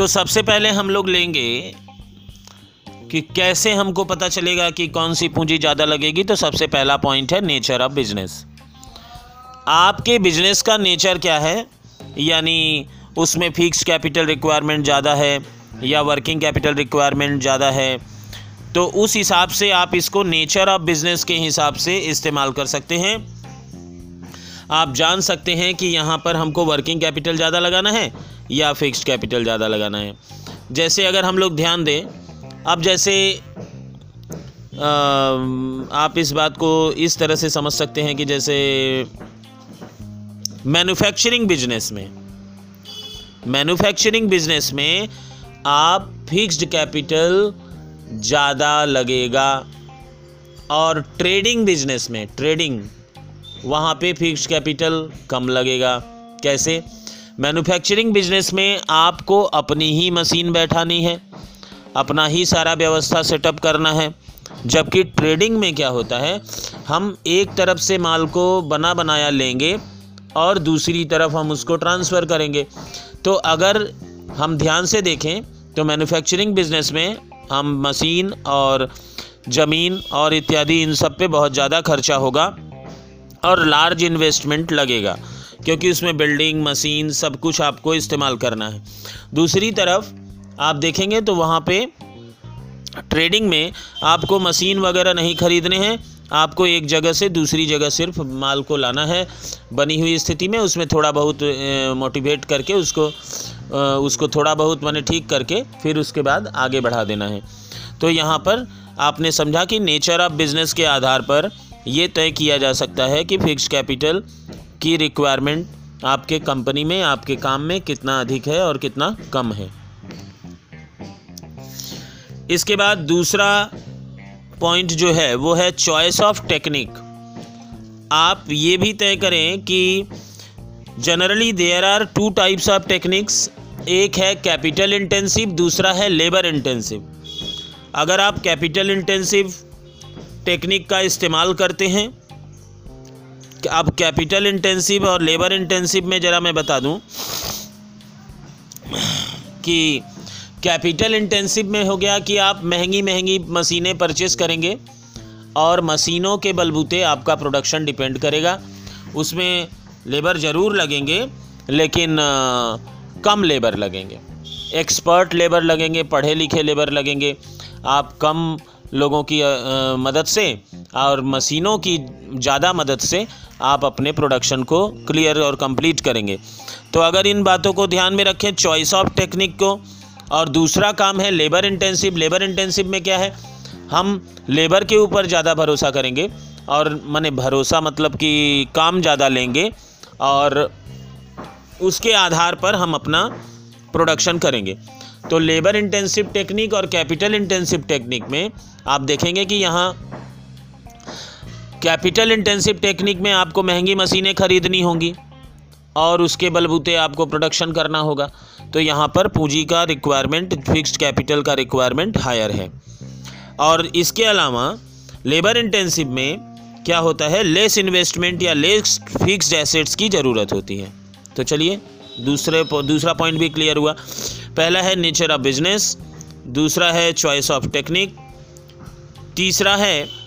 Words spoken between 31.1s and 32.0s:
हम लोग ध्यान